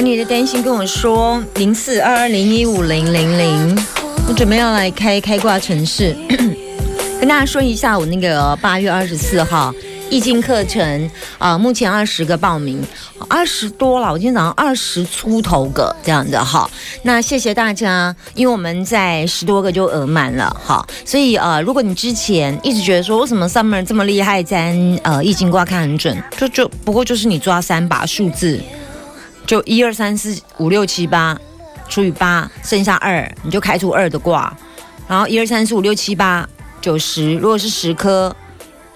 [0.00, 3.84] 你的担心跟我说，零四二二零一五零零零，
[4.26, 6.16] 我准备要来开开挂城市，
[7.20, 9.74] 跟大家说一下，我那个八月二十四号
[10.08, 12.82] 易经课程啊、目前二十个报名，
[13.28, 16.68] 二十多了，我今天早上二十出头个这样的哈。
[17.02, 28.58] 那谢谢大家，因为我们在十多个就额满了哈，所以呃，如果你之前一直觉得说为什么 Summer 这么厉害，占呃易经卦看很准，就就不过就是你抓三把数字。
[29.50, 31.36] 就一二三四五六七八
[31.88, 34.56] 除以八，剩下二，你就开出二的卦。
[35.08, 36.48] 然后一二三四五六七八
[36.80, 38.32] 九十，如果是十颗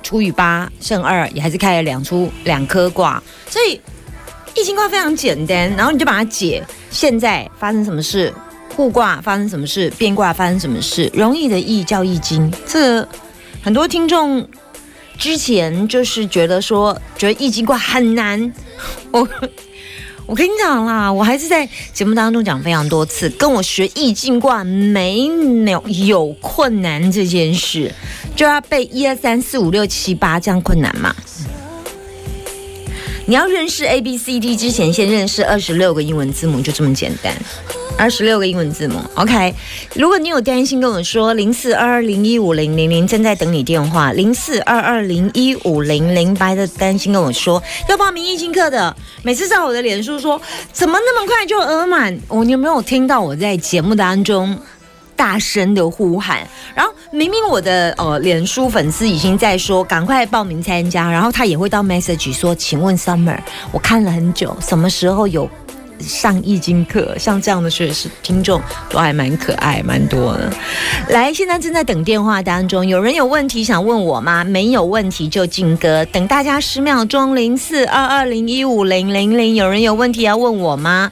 [0.00, 3.20] 除以八剩二，也还是开了两出两颗卦。
[3.50, 3.80] 所以
[4.55, 8.33] 易经卦非常简单，然后你就把它解，现在发生什么事，
[8.77, 12.48] 互卦发生什么事，变卦发生什么事，容易的易叫易经。
[12.64, 13.05] 这
[13.61, 14.48] 很多听众
[15.18, 18.55] 之前就是觉得说，觉得易经卦很难，
[19.11, 19.28] 我。
[20.27, 25.27] 我跟你讲啦，我还是在节目当中讲非常多次，跟我学易经卦没
[25.67, 27.92] 有有困难这件事，
[28.34, 31.14] 就要背一二三四五六七八这样困难嘛？
[33.27, 37.34] 你要认识 A B C D 之前，先认识二十六个英文字母，就这么简单。
[37.97, 39.55] 二十六个英文字母，OK。
[39.95, 50.41] 如果你有担心，跟我说零四二二零一五零零零正在等你电话，零四二二零一五零零白的担心跟我说要报名易经课的，每次在我的脸书说
[50.73, 54.58] 怎么那么快就额满，我、你有没有听到我在节目当中？
[55.17, 56.41] 大声的呼喊，
[56.74, 63.39] 然后明明我的呃脸书粉丝已经在说赶快报名参加，然后他也会到 message 说，请问 Summer，
[63.70, 65.48] 我看了很久，什么时候有
[66.00, 67.16] 上易经课？
[67.18, 70.52] 像这样的学是听众都还蛮可爱，蛮多的。
[71.08, 74.44] 来，现在正在等电话当中，有人有问题想问我吗？
[74.44, 81.10] 没有问题就进歌，等大家十秒钟，零四二二零一五零零零，有人有问题要问我吗？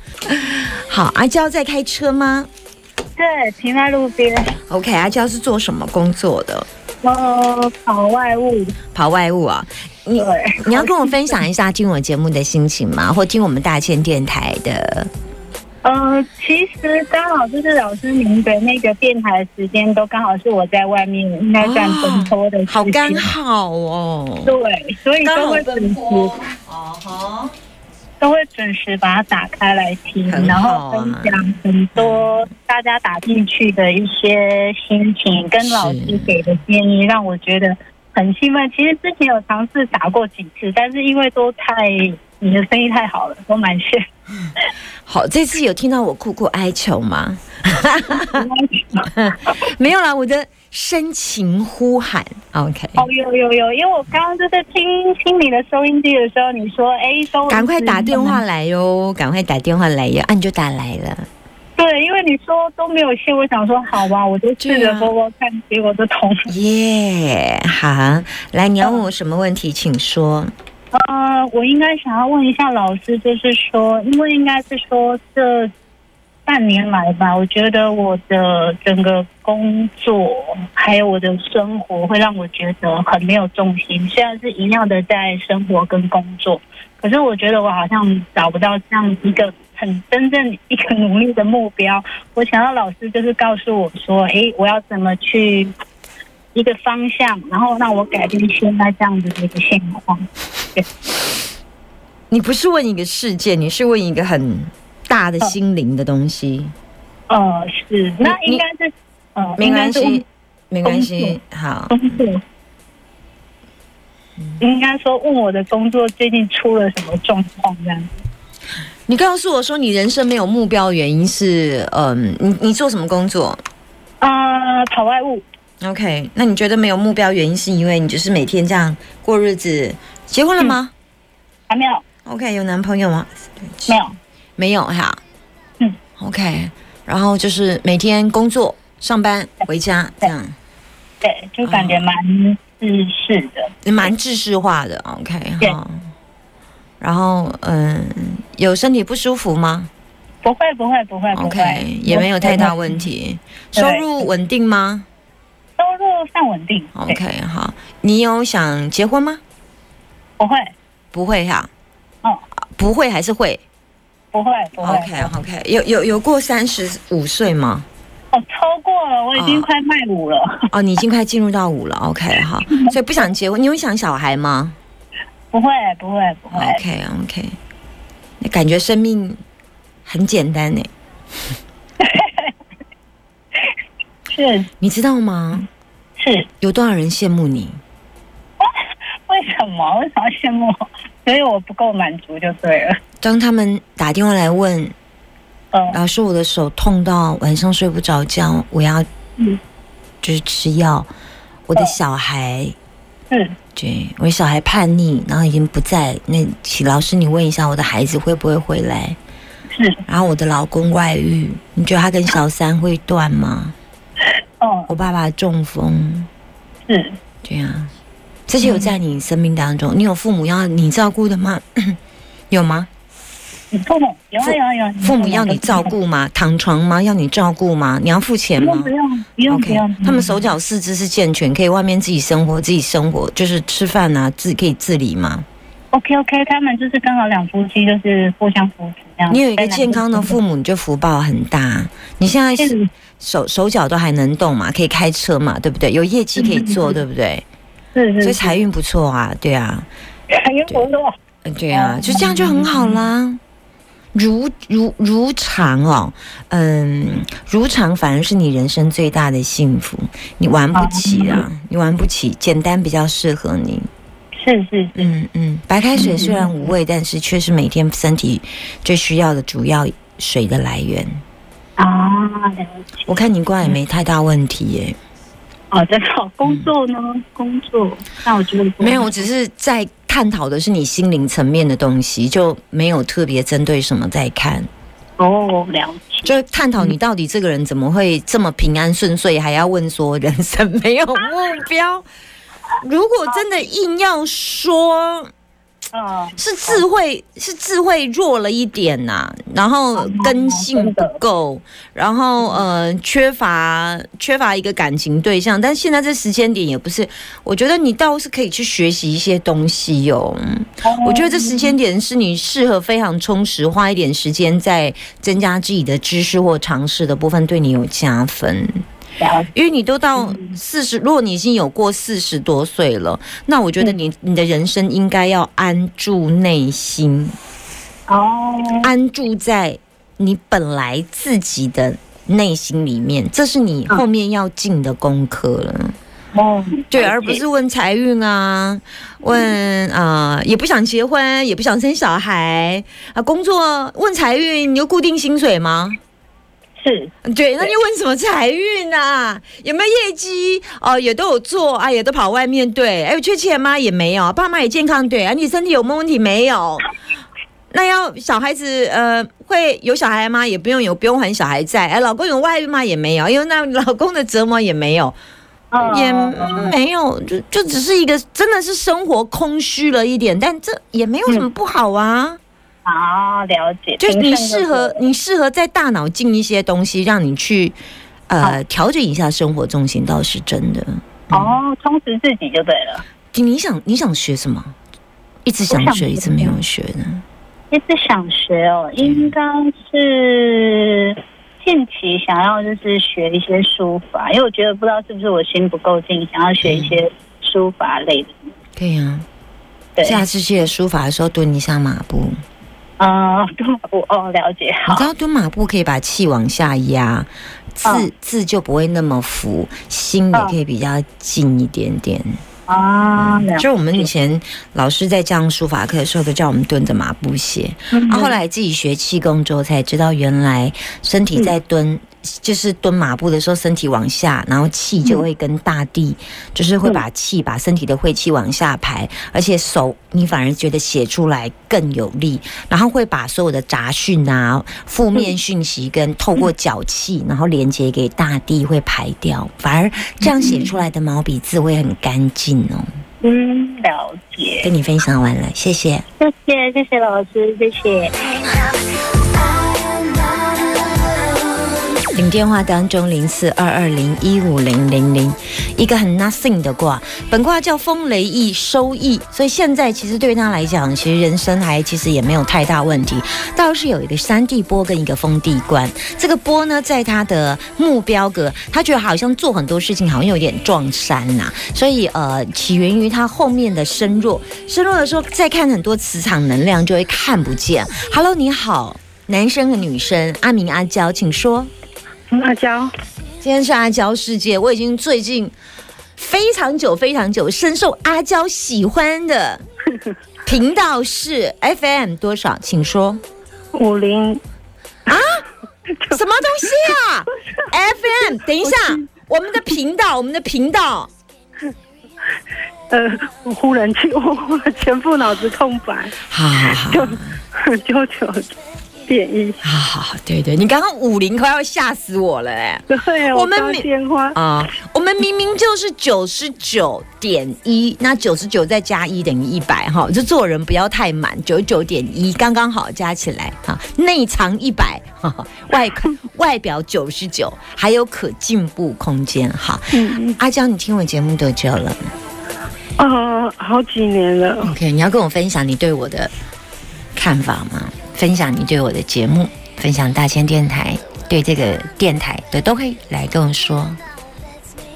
[0.88, 2.46] 好，阿娇在开车吗？
[3.16, 4.34] 对，停在路边
[4.68, 6.66] ，OK，阿娇是做什么工作的？
[7.02, 8.64] 呃，跑外务，
[8.94, 9.64] 跑外务啊？
[10.04, 13.12] 你对，你要跟我分享一下听我节目的心情吗？
[13.12, 15.06] 或听我们大千电台的？
[15.82, 26.30] 呃，其实刚好就是老师您的那个电台时间都刚好是我在外面应该算奔波的好刚好哦，对，所以都会准时哦
[26.68, 27.50] 哈，
[28.20, 37.76] 都会准时把它打开来听，然后分享很多大家打进去的一些心情，跟老师给的建议，让我觉得
[38.12, 38.70] 很兴奋。
[38.76, 41.88] 其实之前有尝试打过几次，但是因为都太
[42.38, 44.04] 你的生意太好了，都蛮炫。
[45.04, 47.36] 好，这次有听到我苦苦哀求吗？
[49.78, 54.84] 没有啦，我的深情呼喊，OK，哦，有有有，因为我刚刚就是听
[55.16, 61.18] 听你的收音机的时候，你说哎，收赶快打电话来哟，赶快打电话来哟，啊，你就打来了。
[62.22, 66.52] 你说都没有线，我想说好吧，我就试对啊着播播看，结果就通了。
[66.54, 67.88] 耶、好，
[68.52, 70.46] 来，你要问我什么问题，请说。
[71.08, 75.70] 呃，我应该想要问一下老师，就是说，因为应该是说这
[76.44, 80.30] 半年来吧，我觉得我的整个工作
[80.74, 84.06] 还有我的生活会让我觉得很没有重心。
[84.08, 86.60] 虽然是一样的在生活跟工作，
[87.00, 92.02] 可是我觉得我好像找不到这样一个很真正一个努力的目标。
[92.34, 95.66] 我想要老师就是告诉我说，诶，我要怎么去
[96.52, 100.16] 一个方向，然后让我改变现在这样子的一个现况。
[102.28, 104.56] 你不是问一个事件，你是问一个很
[105.08, 106.64] 大的心灵的东西。
[107.26, 108.92] 呃，是，那应该是，
[109.34, 110.24] 呃，没关系，
[110.68, 111.40] 没关系。
[111.52, 112.40] 好，工作。
[114.60, 118.06] 应该说问我的工作最近出了什么状况这样子。
[119.12, 123.54] 你告诉我说你人生没有目标，原因是，嗯，你你做什么工作
[124.20, 124.30] 呃，
[124.90, 125.38] 跑外务
[125.84, 129.94] ，？OK，那你觉得没有目标，原因是因为你就是每天这样过日子？
[130.24, 130.88] 结婚了吗、
[131.68, 131.92] 还没有
[132.24, 133.26] ，o k 有男朋友吗？
[133.86, 134.04] 没有，
[134.56, 135.14] 没有哈。
[135.80, 136.70] 嗯，OK，
[137.04, 140.42] 然后就是每天工作、上班、回家这样。
[141.20, 142.14] 对，就感觉蛮
[142.80, 143.46] 自式
[143.82, 143.92] 的。
[143.92, 145.86] 蛮制式化的，OK 对哈。
[147.02, 148.00] 然后嗯，
[148.58, 149.88] 有身体不舒服吗
[150.40, 153.36] 不会，不会，不会，不会？OK，也没有太大问题。
[153.72, 155.04] 收入稳定吗
[155.76, 156.84] 收入算稳定。
[156.94, 159.36] ？OK 好，你有想结婚吗？
[160.36, 160.56] 不会，
[161.10, 161.68] 不会哈，
[162.22, 162.38] 哦，
[162.76, 163.58] 不会还是会
[164.30, 164.96] 不会，不会。
[164.96, 167.82] ？OK OK，有有有过三十五岁吗？
[168.30, 170.38] 哦，超过了，我已经快迈五了。
[170.70, 172.60] 哦，你已经快进入到五了，OK 好，
[172.92, 174.72] 所以不想结婚，你有想小孩吗
[175.52, 175.70] 不会，
[176.00, 176.64] 不会，不会。
[176.64, 177.44] ？OK OK，
[178.40, 179.36] 那感觉生命
[180.02, 180.82] 很简单呢，
[184.30, 185.68] 是你知道吗？
[186.16, 187.70] 是，有多少人羡慕你？
[189.28, 189.98] 为什么？
[190.00, 190.88] 为什么要羡慕我？
[191.24, 192.96] 所以我不够满足就对了。
[193.20, 194.82] 当他们打电话来问
[195.70, 199.02] 嗯老师，我的手痛到晚上睡不着觉，我要
[199.36, 199.56] 嗯
[200.20, 201.04] 就是吃药。
[201.66, 202.66] 我的小孩，
[203.30, 206.18] 是对，我小孩叛逆，然后已经不在。
[206.26, 209.14] 那请老师你问一下，我的孩子会不会回来？
[209.74, 213.72] 是，然后我的老公外遇，你觉得他跟小三会断吗？
[214.58, 216.24] 哦我爸爸中风，
[216.86, 217.12] 是。
[217.42, 217.88] 对啊，
[218.46, 221.60] 这些有在你生命当中，你有父母要你照顾的吗？
[222.50, 222.86] 有吗？
[223.72, 224.94] 你父母有啊有啊有啊。
[225.00, 226.28] 父母要你照顾吗？
[226.34, 227.02] 躺床吗？
[227.02, 227.98] 要你照顾吗？
[228.02, 229.96] 你要付钱吗不用不用不用不 OK，用。
[230.04, 235.42] 他们手脚四肢是健全，可以外面自己生活，自己生活就是吃饭啊，自可以自理吗
[235.90, 239.32] ？OK OK，他们就是刚好两夫妻，就是互相扶持这样。
[239.32, 241.82] 你有一个健康的父母，你就福报很大。
[242.18, 242.88] 你现在是是
[243.18, 245.90] 手手脚都还能动嘛，可以开车嘛，对不对？
[245.92, 247.42] 有业绩可以做，对不对？
[247.94, 249.82] 是是，所以财运不错啊，对啊，
[250.28, 251.14] 财运不错。
[251.44, 253.36] 嗯对啊，哦就这样就很好啦。
[254.12, 256.12] 如如如常哦，
[256.48, 259.98] 嗯，如常反而是你人生最大的幸福。
[260.38, 263.80] 你玩不起啊，你玩不起，简单比较适合你。
[264.44, 268.40] 是是是，嗯嗯，白开水虽然无味，但是却是每天身体
[268.84, 269.86] 最需要的主要
[270.18, 271.06] 水的来源。
[271.76, 272.10] 啊，
[273.06, 274.94] 我看你挂也没太大问题耶，
[275.70, 276.30] 哦，真的哦。
[276.36, 276.98] 工作呢？
[277.32, 284.62] 工作，那我觉得没有，我只是在探讨的是你心灵层面的东西，就没有特别针对什么在看，
[285.16, 286.20] 哦，了解。
[286.22, 291.14] 就探讨你到底这个人怎么会这么平安顺遂，还要问说人生没有目
[291.66, 292.04] 标。
[292.82, 295.26] 如果真的硬要说，
[295.94, 301.60] 嗯，是智慧是智慧弱了一点呐、然后根性不够，
[301.92, 307.06] 然后呃缺乏缺乏一个感情对象，但现在这时间点也不是，
[307.44, 310.34] 我觉得你倒是可以去学习一些东西哟、
[311.06, 318.66] 我觉得这时间点是你适合非常充实，花一点时间在增加自己的知识或尝试的部分，对你有加分。
[319.54, 327.28] 因为你都到四十，如果你已经有过四十多岁了，那我觉得你你的人生应该要安住内心，
[328.08, 329.78] 哦，安住在
[330.16, 331.94] 你本来自己的
[332.26, 335.90] 内心里面，这是你后面要进的功课了。
[336.34, 338.80] 哦，对，而不是问财运啊，
[339.20, 339.38] 问
[339.90, 342.82] 啊、呃也不想结婚，也不想生小孩
[343.12, 345.90] 啊，工作问财运，你有固定薪水吗？
[346.84, 349.40] 是对，那你问什么财运啊？
[349.62, 350.60] 有没有业绩？
[350.80, 353.04] 哦，也都有做啊，也都跑外面对。
[353.04, 353.78] 哎，有缺钱吗？
[353.78, 354.32] 也没有。
[354.32, 355.24] 爸妈也健康对。
[355.24, 356.18] 啊，你身体有没有问题？
[356.18, 356.76] 没有。
[357.74, 360.46] 那要小孩子呃会有小孩吗？
[360.46, 361.86] 也不用有，不用还小孩在。
[361.86, 362.84] 哎，老公有外遇吗？
[362.84, 365.14] 也没有，因为那老公的折磨也没有，
[365.70, 366.12] 嗯也
[366.70, 372.36] 没有，就就只是一个真的是生活空虚了一点，但这也没有什么不好啊。
[372.82, 373.96] 啊，了解。
[373.98, 377.72] 就是你适合，你适合在大脑进一些东西，让你去
[378.26, 380.84] 呃调整一下生活重心，倒是真的。
[381.30, 383.04] 哦，充实自己就对了。
[383.34, 384.62] 你你想你想学什么？
[385.44, 387.22] 一直想学，想一直没有学呢。
[387.70, 389.40] 一直想学哦，应该
[389.90, 391.16] 是
[391.64, 397.10] 近期想要就是学一些书法，因为我觉得不知道是不是我心不够静，想要学一些
[397.40, 398.28] 书法类的。
[398.78, 399.18] 可以啊，
[399.94, 402.30] 对，下次学书法的时候蹲一下马步。
[403.02, 407.24] 嗯，对，我哦了解，好你知，道蹲马步可以把气往下压，
[407.74, 412.22] 字、嗯字就不会那么浮，心也可以比较静一点点。
[412.64, 414.40] 啊，就我们以前
[414.74, 417.68] 老师在教书法课的时候，都叫我们蹲着马步写。
[417.90, 421.98] 嗯啊，后来自己学气功之后，才知道原来身体在蹲，
[422.40, 426.16] 就是蹲马步的时候，身体往下，然后气就会跟大地，
[426.54, 442.84] 就是会把气把身体的晦气往下排，而且手你反而觉得写出来更有力，然后会把所有的杂讯啊、负面讯息跟透过脚气，然后连接给大地会排掉，反而这样写出来的毛笔字会很干净哦。
[443.24, 444.60] 嗯，了解。
[444.64, 446.02] 跟你分享完了，谢谢。
[446.18, 449.21] 谢谢，谢谢老师，谢谢。
[452.30, 455.32] 电话当中零四二二零一五零零零，
[455.76, 457.00] 一个很 nothing 的卦，
[457.30, 463.16] 本卦叫风雷益收益，所以现在其实对他来讲，其实人生还其实也没有太大问题，
[463.56, 465.90] 倒是有一个山地波跟一个风地官。
[466.18, 477.86] 这个波呢，在他的目标格，他觉得好像做很多事情好像有点撞山呐、所以呃，起源于他后面的身弱，身弱的时候再看很多磁场能量就会看不见。
[478.12, 481.66] Hello，你好，男生和女生，阿明阿娇，请说。
[482.40, 482.88] 阿娇，
[483.40, 485.50] 今天是阿娇世界，我已经最近
[486.16, 489.60] 非常久非常久深受阿娇喜欢的
[490.46, 492.58] 频道是 FM 多少？
[492.60, 493.16] 请说。
[493.72, 494.38] 五零。
[496.16, 496.68] 什么东西
[497.10, 497.24] 啊
[497.72, 498.70] ？FM，等一下，
[499.28, 501.08] 我们的频道，我们的频道，
[502.90, 502.98] 呃，
[503.42, 506.90] 我忽然去，我全部脑子空白，好好好。
[506.92, 508.32] 就 九九
[509.06, 509.52] 点一。
[509.60, 512.82] 好好好，对对，你刚刚五零快要吓死我了哎！
[512.86, 525.00] 对，我们没电话，啊、我们明明就是九十九点一，那九十九再加一等于一百哈，就做人不要太满，九十九点一刚刚好加起来哈，内藏一百，
[525.70, 525.90] 外
[526.36, 529.80] 外表九十九，还有可进步空间哈。
[529.92, 531.96] 嗯，阿娇，你听我节目多久了
[532.98, 534.66] 哦，好几年了。
[534.70, 536.30] ？OK，你要跟我分享你对我的
[537.14, 537.82] 看法吗？
[538.22, 539.48] 分享你对我的节目，
[539.78, 540.96] 分享大千电台
[541.28, 543.84] 对这个电台的都可以来跟我说。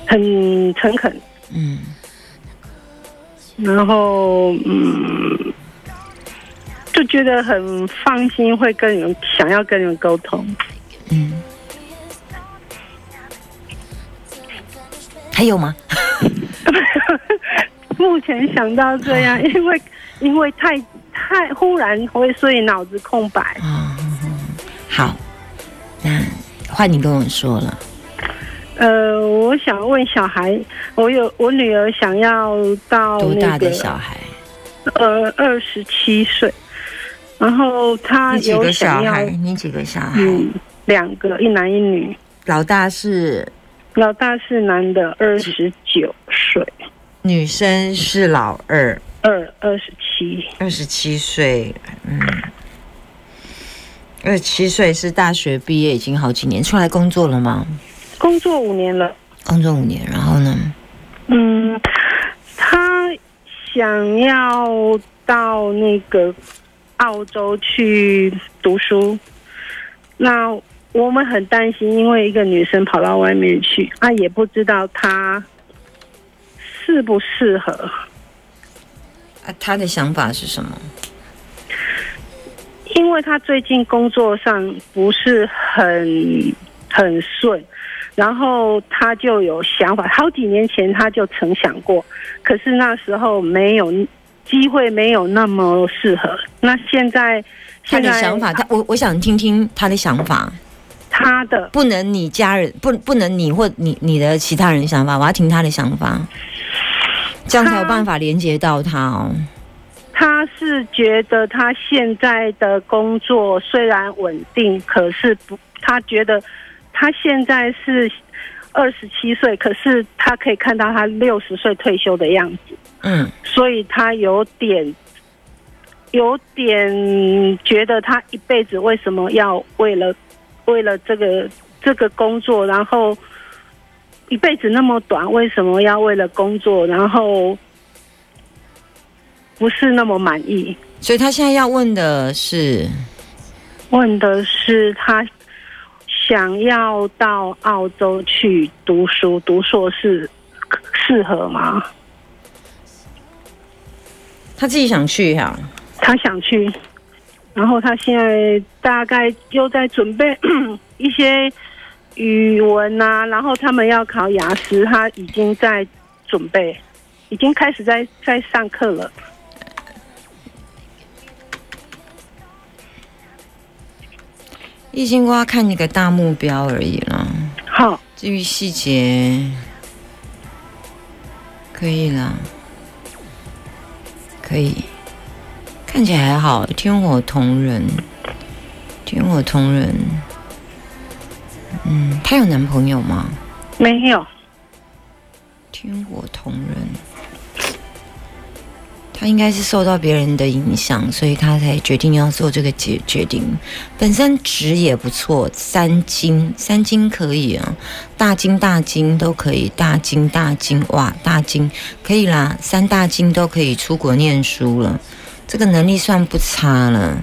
[0.07, 1.21] 很诚恳，
[1.53, 1.81] 嗯，
[3.57, 5.53] 然后嗯，
[6.93, 10.47] 就觉得很放心，会跟你们想要跟你们沟通。
[11.11, 11.33] 嗯，
[15.33, 15.75] 还有吗？
[17.99, 19.83] 目前想到这样，因为
[20.21, 20.81] 因为太
[21.29, 23.41] 太忽然会，所以脑子空白。
[23.61, 23.97] 啊、
[24.89, 25.17] 好，
[26.03, 26.21] 那
[26.69, 27.79] 换你跟我说了。
[28.77, 30.57] 呃，我想问小孩，
[30.95, 32.57] 我有我女儿想要
[32.89, 34.17] 到多大的小孩？
[34.95, 36.53] 呃二十七岁，
[37.39, 39.25] 然后他有几个有想要小孩？
[39.31, 40.21] 你几个小孩？
[40.21, 40.49] 嗯
[40.85, 43.45] 两个一男一女，老大是
[43.95, 46.65] 老大是男的，二十九岁，
[47.23, 51.75] 女生，是老二，二二十七，二十七岁。
[52.09, 52.21] 嗯，
[54.23, 57.67] 二十七岁是大学毕业，已经好几年，出来工作了吗？
[58.19, 59.13] 工作五年了。
[59.45, 60.57] 工作五年，然后呢？
[61.27, 61.81] 嗯，
[62.57, 63.09] 他
[63.75, 66.33] 想要到那个
[66.99, 69.19] 澳洲去读书，
[70.19, 70.57] 那
[70.93, 75.45] 我们很担心，因为一个女生跑到外面去，啊，也不知道她
[76.57, 77.91] 适不适合。
[79.47, 80.77] 啊，他的想法是什么？
[82.95, 86.55] 因为他最近工作上不是很
[86.91, 87.63] 很顺，
[88.15, 92.05] 然后他就有想法，好几年前他就曾想过，
[92.43, 93.93] 可是那时候没有
[94.45, 96.37] 机会，没有那么适合。
[96.61, 97.45] 那现在
[97.85, 100.53] 他的想法，他我我想听听他的想法。
[101.09, 106.21] 他的不能你家人不不能你或你你的其他人想法，我要听他的想法，
[107.49, 109.31] 这样才有办法连接到他哦。
[110.13, 116.43] 他是觉得他现在的工作虽然稳定，可是不，他觉得
[116.93, 118.11] 他现在是
[118.73, 124.95] 二十七岁，可是他可以看到他六十岁退休的样子，嗯，所以他有点
[126.13, 130.15] 有点觉得他一辈子为什么要为了
[130.65, 131.47] 为了这个
[131.83, 133.17] 这个工作，然后
[134.29, 137.57] 一辈子那么短，为什么要为了工作，然后
[139.59, 140.77] 不是那么满意？
[141.01, 142.89] 所以他现在要问的是，
[143.91, 145.27] 问的是他
[146.29, 150.29] 想要到澳洲去读书，读硕士
[150.93, 151.83] 适合吗？
[154.57, 155.57] 他自己想去哈、
[155.99, 156.73] 他想去，
[157.55, 160.37] 然后他现在大概又在准备
[160.97, 161.53] 一些
[162.17, 165.87] 语文啊，然后他们要考雅思，他已经在
[166.27, 166.77] 准备，
[167.29, 169.11] 已经开始在在上课了。
[174.93, 177.27] 一心瓜看一个大目标而已啦，
[177.67, 179.51] 好，至于细节，
[181.75, 182.33] 可以啦，
[184.41, 184.85] 可以，
[185.87, 186.65] 看起来还好。
[186.65, 187.87] 天火同人，
[189.05, 189.95] 天火同人，
[191.89, 193.27] 嗯，她有男朋友吗？
[193.79, 194.27] 没有，
[195.71, 197.69] 天火同人，
[199.13, 203.43] 她应该是受到别人的影响，所以她才决定要做这个决决定。
[203.99, 207.75] 本身值也不错，三金三金可以啊，
[208.17, 211.71] 大金大金都可以，大金大金哇，大金
[212.03, 214.99] 可以啦，三大金都可以出国念书了，
[215.47, 217.23] 这个能力算不差了。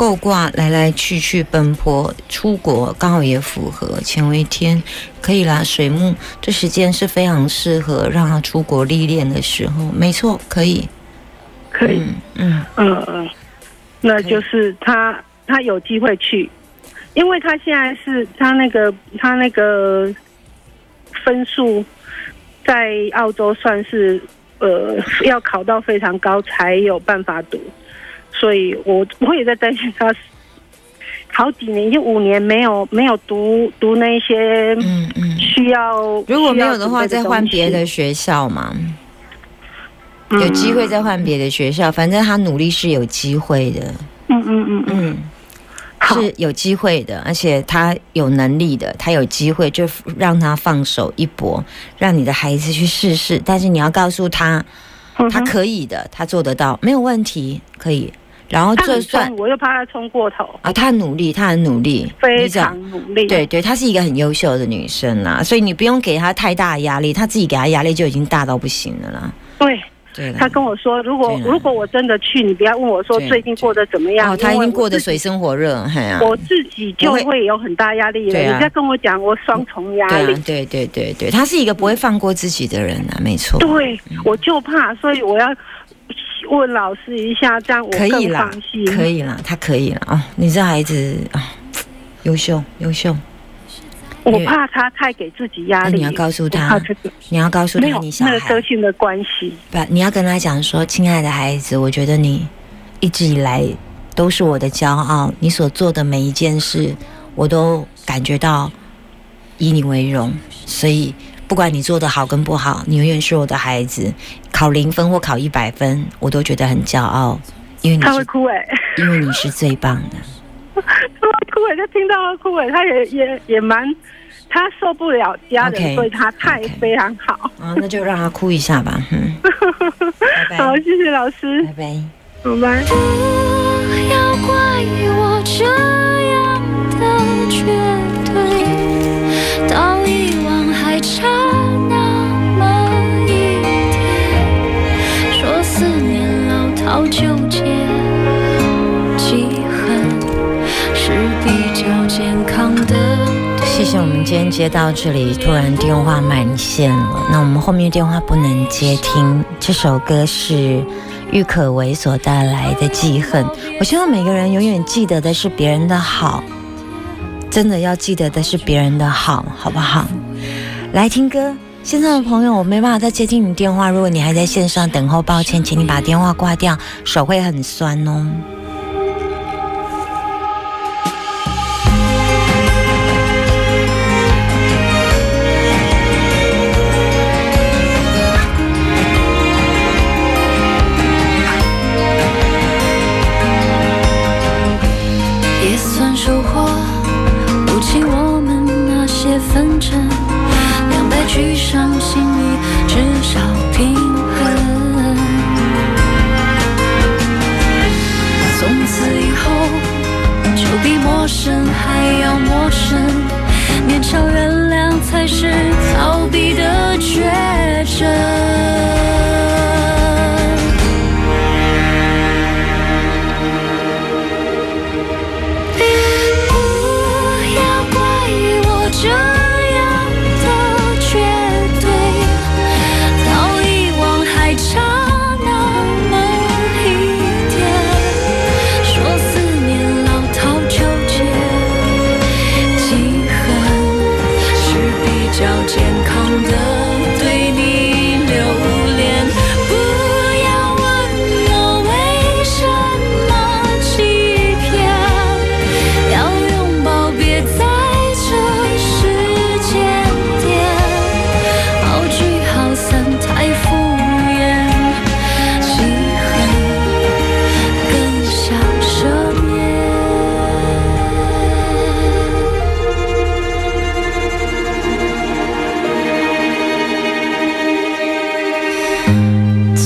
[0.00, 4.82] 够挂来来去去奔波，出国刚好也符合乾为天，
[5.20, 5.62] 可以啦。
[5.62, 10.88] 水木这时间是非常适合让他出国历练的时候，没错，可以。
[11.70, 12.02] 可以，
[12.36, 12.64] 嗯。
[12.76, 13.28] 嗯嗯，
[14.00, 16.48] 那就是他他有机会去，
[17.12, 20.10] 因为他现在是他那个他那个
[21.26, 21.84] 分数
[22.64, 24.18] 在澳洲算是
[24.60, 27.60] 呃要考到非常高才有办法读，
[28.40, 30.12] 所以我我也在担心他
[31.32, 38.74] 好几年，就五年没有没有读读那些嗯嗯，需要，如果没有的话，再换别的学校嘛，
[40.30, 40.40] 嗯。
[40.40, 43.94] 有机会再换别的学校，反正他努力是有机会的，
[44.28, 45.16] 嗯嗯嗯嗯，
[46.08, 51.64] 是有机会的，而且他有能力的，他有机会就让他放手一搏，
[51.98, 53.40] 让你的孩子去试试。
[53.44, 54.64] 但是你要告诉他，
[55.30, 58.12] 他可以的，他做得到，没有问题，可以。
[58.50, 63.26] 然后就算，我又怕他冲过头，啊，他很努力，他很努力，非常努力。
[63.26, 69.32] 对对，她是一个很优秀的女生啦，所以你不用给她太大的压力，她自己给她压力就已经大到不行了啦。
[69.56, 69.80] 对，
[70.12, 78.40] 对了，他跟我说，如果如果我真的去，你不要问我说最近过得怎么样，哦，她已经过得水深火热，嘿啊，我自己就会有很大压力了。
[78.40, 80.42] 你在跟我讲，我双重压力对啊，。
[80.44, 83.60] 对对对对，她是一个不会放过自己的人啊，没错。
[83.60, 85.46] 对，我就怕，所以我要
[86.50, 88.50] 问老师一下，这样我更可以啦
[88.96, 90.26] 可以啦，他可以了啊！
[90.34, 91.52] 你这孩子啊，
[92.24, 93.16] 优秀优秀，
[94.24, 95.98] 我怕他太给自己压力。
[95.98, 96.80] 你要告诉他
[97.28, 99.54] 你要告诉他你小孩个性的关系。
[99.70, 102.46] 不，你要跟他讲说，亲爱的孩子，我觉得你
[102.98, 103.64] 一直以来
[104.16, 106.94] 都是我的骄傲，你所做的每一件事，
[107.36, 108.70] 我都感觉到
[109.58, 110.32] 以你为荣，
[110.66, 111.14] 所以
[111.50, 114.14] 不管你做的好跟不好，你永远是我的孩子。
[114.52, 117.40] 考零分或考一百分，我都觉得很骄傲，
[117.82, 118.64] 因为你他会哭哎、
[118.98, 120.16] 因为你是最棒的。
[120.80, 123.84] 他会哭哎、他听到他哭哎、他也也也蛮，
[124.48, 127.50] 他受不了家人对他太非常好。
[127.58, 129.34] 啊，那就让他哭一下吧，嗯，
[130.50, 132.02] 拜好，谢谢老师拜，拜。
[132.44, 132.84] 拜拜。
[132.84, 132.94] 不
[134.12, 134.54] 要怪
[135.18, 135.99] 我这
[141.00, 141.26] 忘还差
[141.88, 141.96] 那
[142.58, 143.28] 么一
[143.62, 143.64] 点。
[145.32, 147.64] 说思念老套纠结，
[149.16, 149.80] 记恨
[150.94, 152.94] 是比较健康的。
[153.64, 159.42] 谢谢，我们今天接到这里，突然电话满线了，那我们后面电话不能接听。
[159.58, 160.84] 这首歌是
[161.32, 163.42] 郁可唯所带来的《记恨》，
[163.78, 166.44] 我希望每个人永远记得的是别人的好，
[167.50, 170.04] 真的要记得的是别人的好，好不好？
[170.92, 171.54] 来听歌。
[171.82, 178.26] 线上的朋友，我没办法再接听你电话，如果你还在线上等候，抱歉，请你把电话挂掉，手会很酸哦。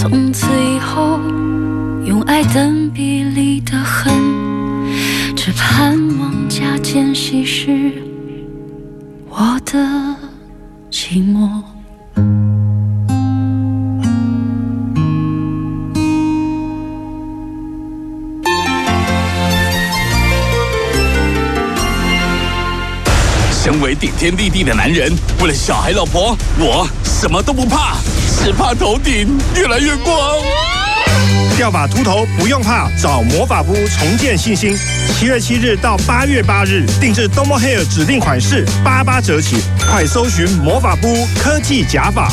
[0.06, 1.18] 从此以后，
[2.04, 4.12] 用爱等比例的恨，
[5.34, 7.90] 只盼望加减稀释
[9.30, 9.78] 我的
[10.90, 11.48] 寂寞。
[23.50, 27.96] 身为顶天立地的男人，为了小孩老婆，我什么都不怕，
[28.42, 30.14] 只怕头顶越来越光。
[31.56, 34.76] 掉发秃头不用怕，找魔法屋重建信心。
[35.16, 42.28] 七月七日到八月八日，定制 Domo Hair 指定款式，八八折起，快搜寻魔法屋科技假发。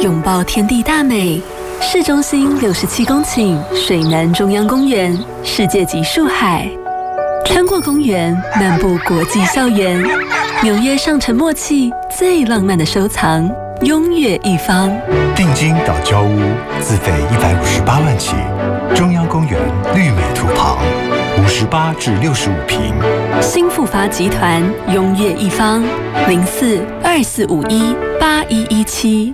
[0.00, 1.42] 拥抱天地大美，
[1.80, 6.68] 市中心六十七公顷水南中央公园，世界级树海。
[7.44, 10.00] 穿过公园，漫步国际校园，
[10.62, 13.50] 纽约上城默契最浪漫的收藏，
[13.82, 14.90] 拥月一方。
[15.36, 16.40] 定金到交屋，
[16.80, 18.34] 自费一百五十八万起。
[18.94, 19.60] 中央公园
[19.94, 20.78] 绿美图旁，
[21.38, 22.92] 五十八至六十五平。
[23.40, 24.62] 新复发集团
[24.92, 25.84] 拥月一方，
[26.26, 29.32] 零四二四五一八一一七。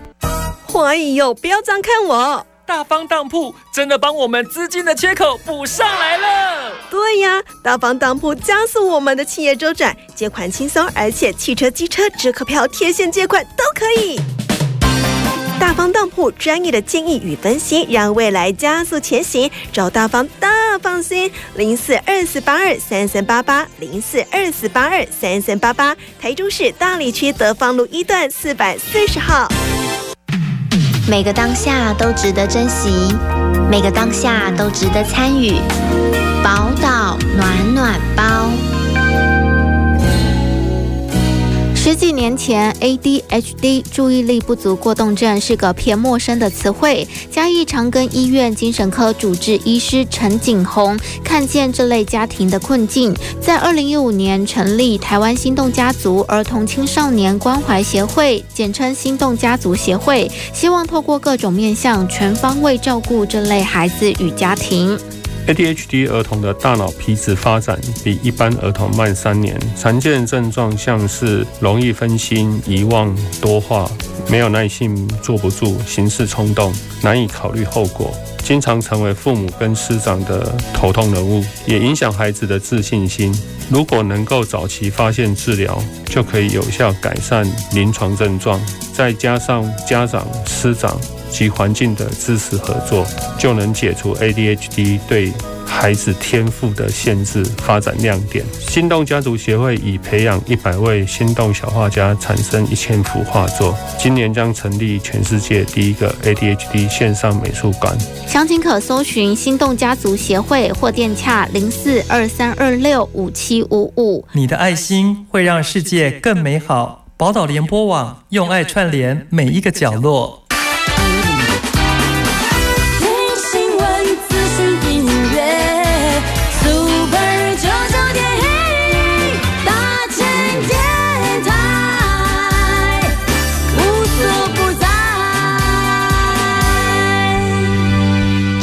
[0.74, 2.44] 哎呦，不要这样看我！
[2.66, 6.53] 大方当铺真的帮我们资金的缺口补上来了。
[6.90, 14.20] 对呀，大方当铺加速我们的企业周转，借款轻松，而且汽车、机车、折扣票、贴现借款都可以。
[15.58, 19.50] 大方当铺专业的建议与分析，让未来加速前行。
[19.72, 25.96] 找大方大放心，零四二四八二三三八八，零四二四八二三三八八。
[26.20, 29.48] 台中市大理区德芳路一段四百四十号。
[31.08, 33.14] 每个当下都值得珍惜，
[33.70, 35.54] 每个当下都值得参与。
[42.24, 47.06] 年前，ADHD 注意力不足过动症是个偏陌生的词汇。
[47.30, 64.98] 嘉义长庚医院精神科主治医师陈景宏看见这类家庭的困境，在二零一五年成立台湾心动家族儿童青少年关怀协会，简称心动家族协会，希望透过各种面向，全方位照顾这类孩子与家庭。
[65.46, 73.86] ADHD 儿童的大脑皮质发展比一般儿童慢三年，常见症状像是容易分心、遗忘、多话、
[74.30, 78.10] 没有耐性、坐不住、行事冲动、难以考虑后果，
[78.44, 83.34] 经常成为父母跟师长的头痛人物，也影响孩子的自信心。
[83.68, 88.60] 如果能够早期发现治疗，就可以有效改善临床症状，
[88.92, 90.96] 再加上家长、师长。
[91.34, 93.04] 及环境的支持合作，
[93.36, 95.32] 就能解除 ADHD 对
[95.66, 98.44] 孩子天赋的限制，发展亮点。
[98.68, 103.76] 心动家族协会已培养一百位心动小画家，产生一千幅画作。
[103.98, 107.96] 今年将成立全世界第一个 ADHD 线上美术馆。
[108.26, 114.26] 详情可搜寻心动家族协会或电洽零四二三二六五七五五。
[114.32, 117.06] 你的爱心会让世界更美好。
[117.16, 120.43] 宝岛联播网用爱串联每一个角落。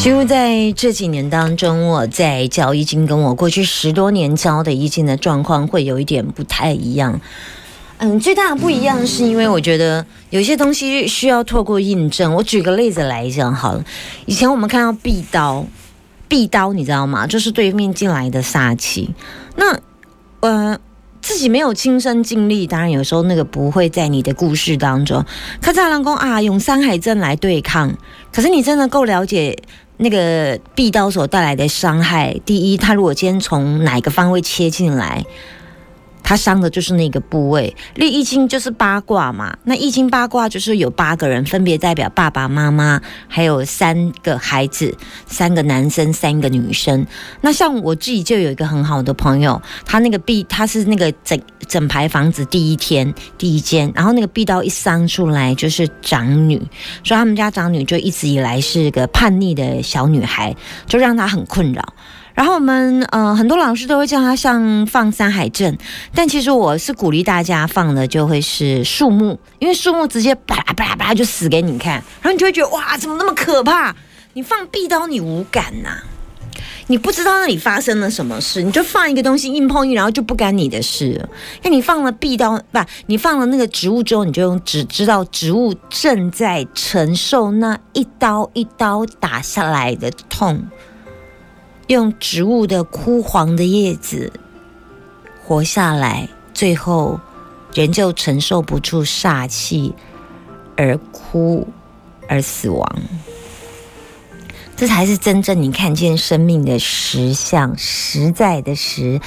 [0.01, 7.21] 几乎在这几年当中，我在教易经跟我过去十多年教的易经的状况会有一点不太一样。
[7.99, 12.33] 嗯，最大的不一样是因为我觉得有些东西需要透过印证。
[12.33, 13.85] 我举个例子来讲好了，
[14.25, 15.63] 以前我们看到壁刀，
[16.27, 17.27] 壁刀你知道吗？
[17.27, 19.13] 就是对面进来的煞气。
[19.55, 19.79] 那
[20.39, 20.79] 呃，
[21.21, 25.23] 自己没有亲身经历，当然有时候那个不会在你的故事当中。
[25.61, 27.95] 看在郎公啊，用山海阵来对抗，
[28.33, 29.55] 可是你真的够了解。
[30.03, 35.23] 那个壁刀所带来的伤害，第一，他如果今天从哪个方位切进来，
[36.23, 37.75] 他伤的就是那个部位。
[37.95, 47.05] 立易经就是八卦嘛，那易经八卦就是有八个人，分别代表爸爸妈妈，还有三个孩子，三个男生，三个女生。
[47.41, 56.57] 那像我自己就有一个很好的朋友，他那个壁，他是那个整整排房子第一天第一间，然后那个壁刀一伤出来就是长女，
[57.03, 60.55] 所以他们家长女就一直以来是个叛逆的小女孩，
[60.88, 61.93] 就让她很困扰。
[62.41, 65.77] 然后我们呃很多老师都会叫他像放山海镇，
[66.15, 73.95] 但其实我是鼓励大家放的就会是树木，因为树木直接啪啦啪啦啪啦就死给你看，然后你就会觉得哇怎么那么可怕？
[74.34, 75.99] 你放壁刀你无感呐。
[76.88, 81.30] 你不知道那里发生了什么事，你就放一个东西硬碰硬，然后就不干你的事。
[81.62, 90.60] 那你放了壁刀，不，你放了那个植物之后，你就用只知道植物正在承受那一刀一刀打下来的痛，
[91.91, 94.32] 用植物的枯黄的叶子
[95.43, 97.19] 活下来，最后
[97.73, 99.93] 人就承受不住煞气
[100.77, 101.67] 而哭
[102.30, 103.01] 而死亡。
[104.77, 109.19] 这才是真正你看见生命的实相，实在的实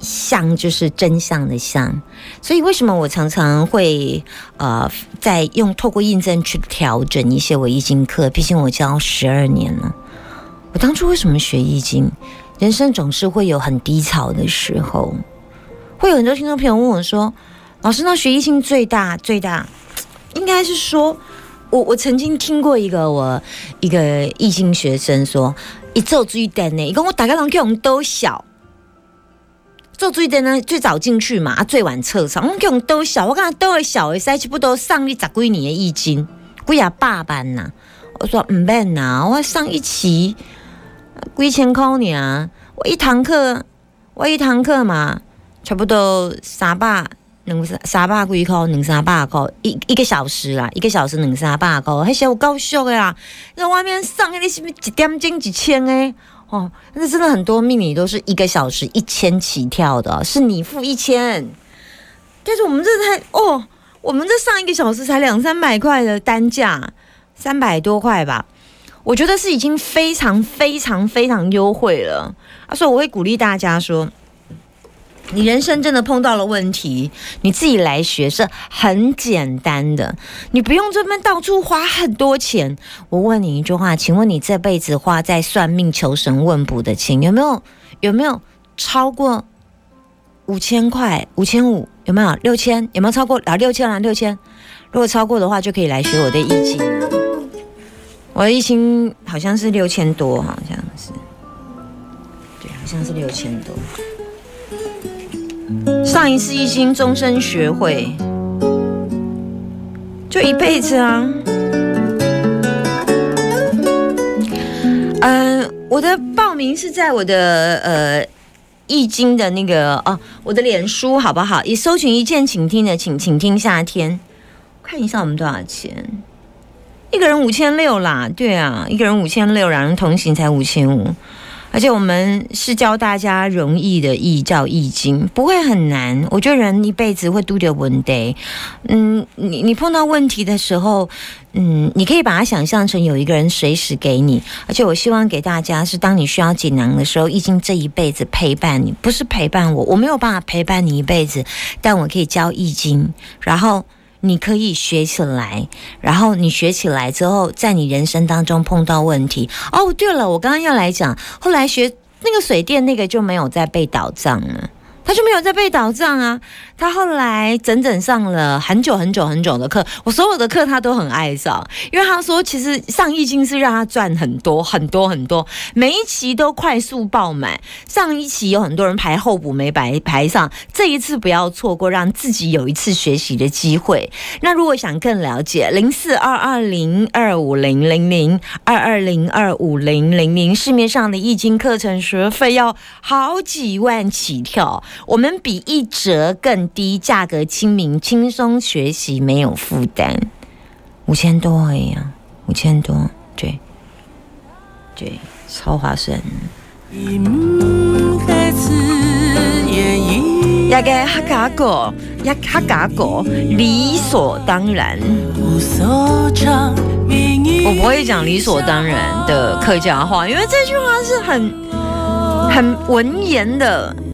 [0.00, 2.02] 相就是真相的相。
[2.42, 4.24] 所以为什么我常常会
[4.56, 8.28] 呃在用透过印证去调整一些我易经课？
[8.28, 9.94] 毕竟我教十二年了。
[10.72, 12.10] 我当初为什么学易经？
[12.58, 15.14] 人生总是会有很低潮的时候，
[15.98, 17.32] 会有很多听众朋友问我说
[17.82, 19.66] ：“老师，那学易经最大最大，
[20.34, 21.16] 应该是说。”
[21.72, 23.42] 我我曾经听过一个我
[23.80, 25.54] 一个异性学生说，
[25.94, 28.44] 一做注意点呢，一共我大概能用都小，
[29.96, 36.28] 做注意灯呢最早进去嘛，啊最晚撤场，我用都小，我刚才都会小，塞起不都上你十几年的易经，
[36.66, 37.70] 几啊百班呐，
[38.20, 40.36] 我说唔免呐，我上一期
[41.36, 43.64] 几千块呢，我一堂课
[44.14, 45.20] 我一堂课嘛，
[45.62, 47.04] 差不多三百。
[47.44, 53.16] 两三三百几块，两三百块一一个小时啦，一个小时两三百块，迄些有够俗的啦。
[53.56, 56.14] 那外面上那是不是一点钟几千诶？
[56.50, 61.48] 哦，那真的很多秘密都是一个小时一千起跳的，是你付一千。
[62.44, 63.64] 但是我们这才哦，
[64.02, 66.92] 我们这上一个小时才两三百块的单价，
[67.34, 68.44] 三百多块吧。
[69.04, 72.34] 我觉得是已经非常非常非常优惠了。
[72.66, 74.08] 啊，所以我会鼓励大家说。
[75.34, 77.10] 你人生真的碰到了问题，
[77.40, 80.14] 你自己来学是很简单的，
[80.50, 82.76] 你不用这边到处花很多钱。
[83.08, 87.62] 我问你一句话，请问你这辈子花在算命、求神问卜的钱有没有？
[88.00, 88.42] 有没有
[88.76, 89.46] 超过
[90.44, 91.26] 五千块？
[91.36, 92.34] 五千五有没有？
[92.42, 93.40] 六千有没有超过？
[93.46, 94.38] 啊，六千啊，六千。
[94.90, 97.01] 如果超过的话，就可以来学我的易经。
[98.34, 101.10] 我的易经好像是六千多，好像是，
[102.60, 103.74] 对，好像是六千多。
[106.04, 108.16] 上一次易经终身学会，
[110.28, 111.28] 就一辈子啊。
[115.20, 118.26] 嗯，我的报名是在我的呃
[118.86, 121.62] 易经的那个哦，我的脸书好不好？
[121.64, 124.18] 以搜寻一键请听的，请请听夏天，
[124.82, 126.04] 看一下我们多少钱？
[127.12, 131.14] 一个人五千六啦，对啊，一个人五千六，两人同行才五千五。
[131.70, 136.26] 而且我们是教大家容易的易，叫易经，不会很难。
[136.30, 138.34] 我觉得人一辈子会 do the one day。
[138.88, 141.08] 嗯，你你碰到问题的时候，
[141.52, 144.42] 嗯，你可以把它想象成有一个人随时给你。
[144.66, 151.44] 而且我希望给大家是，当你需要锦囊的时候，易经这一辈子陪伴你，不是陪伴我，我没有办法陪伴你一辈子，
[151.82, 153.84] 但我可以教易经，然后。
[154.22, 155.68] 你可以学起来，
[156.00, 159.92] 然后你学起来之后，在你人生当中碰到问题哦。
[159.92, 164.70] 对了，我刚刚要来讲，后来学那个水电那个就没有再被倒账了。
[165.04, 166.40] 他就没有再被倒账啊！
[166.78, 177.60] 他后来整整上了很久很久很久的课，我所有的课他都很爱上，因为他说其实上易经是让他赚很多很多很多，每一期都快速爆满。
[177.86, 184.10] 上一期有很多人排候补没白排上，这一次不要错过，让自己有一次学习的机会。
[184.40, 194.82] 那如果想更了解，零四二二零二五零零零二二零二五零零零，市面上的易经课程学费要好几万起跳。
[195.06, 200.16] 我们比一折更低，价格亲民，轻松学习，没有负担，
[201.06, 202.12] 五千多而已啊，
[202.46, 203.58] 五千多，对，
[204.94, 206.20] 对，超划算。
[206.90, 207.18] 一
[210.82, 214.98] 个哈嘎果，呀哈嘎果，理所当然。
[217.64, 221.52] 我不会讲理所当然的客家话，因为这句话是很
[222.50, 223.94] 很文言的。